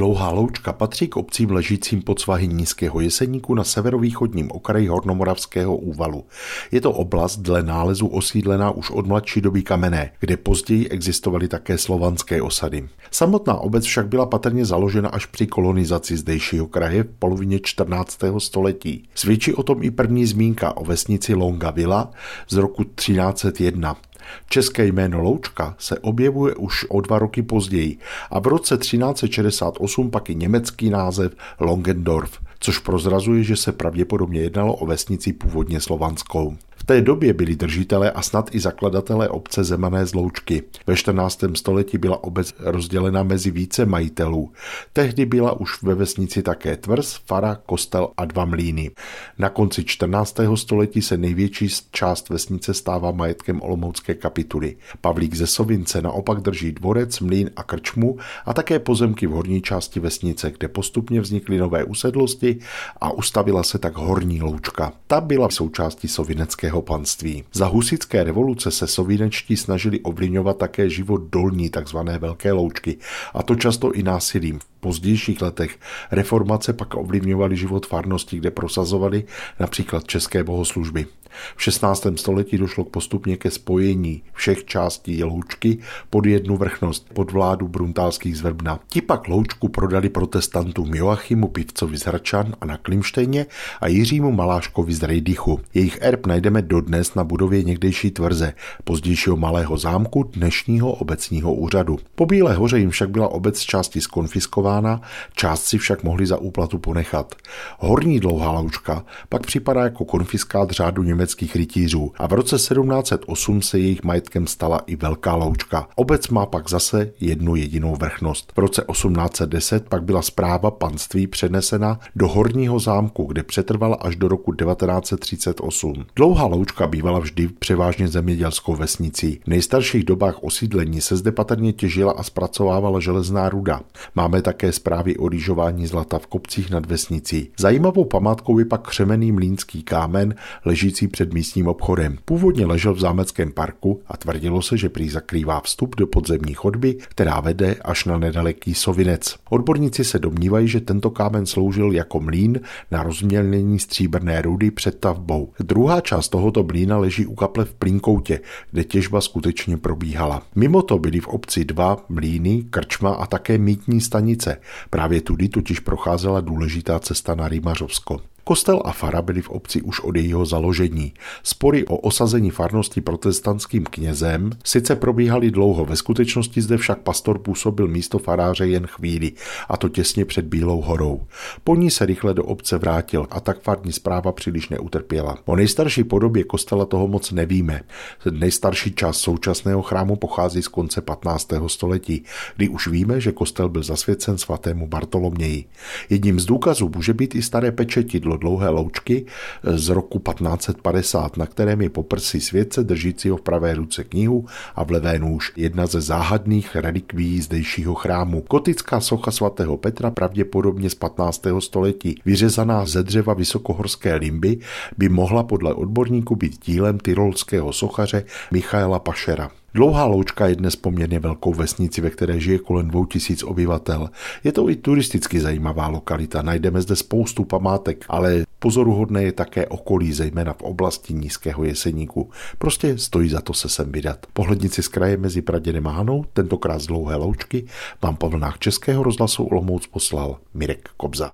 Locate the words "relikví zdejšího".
206.76-207.94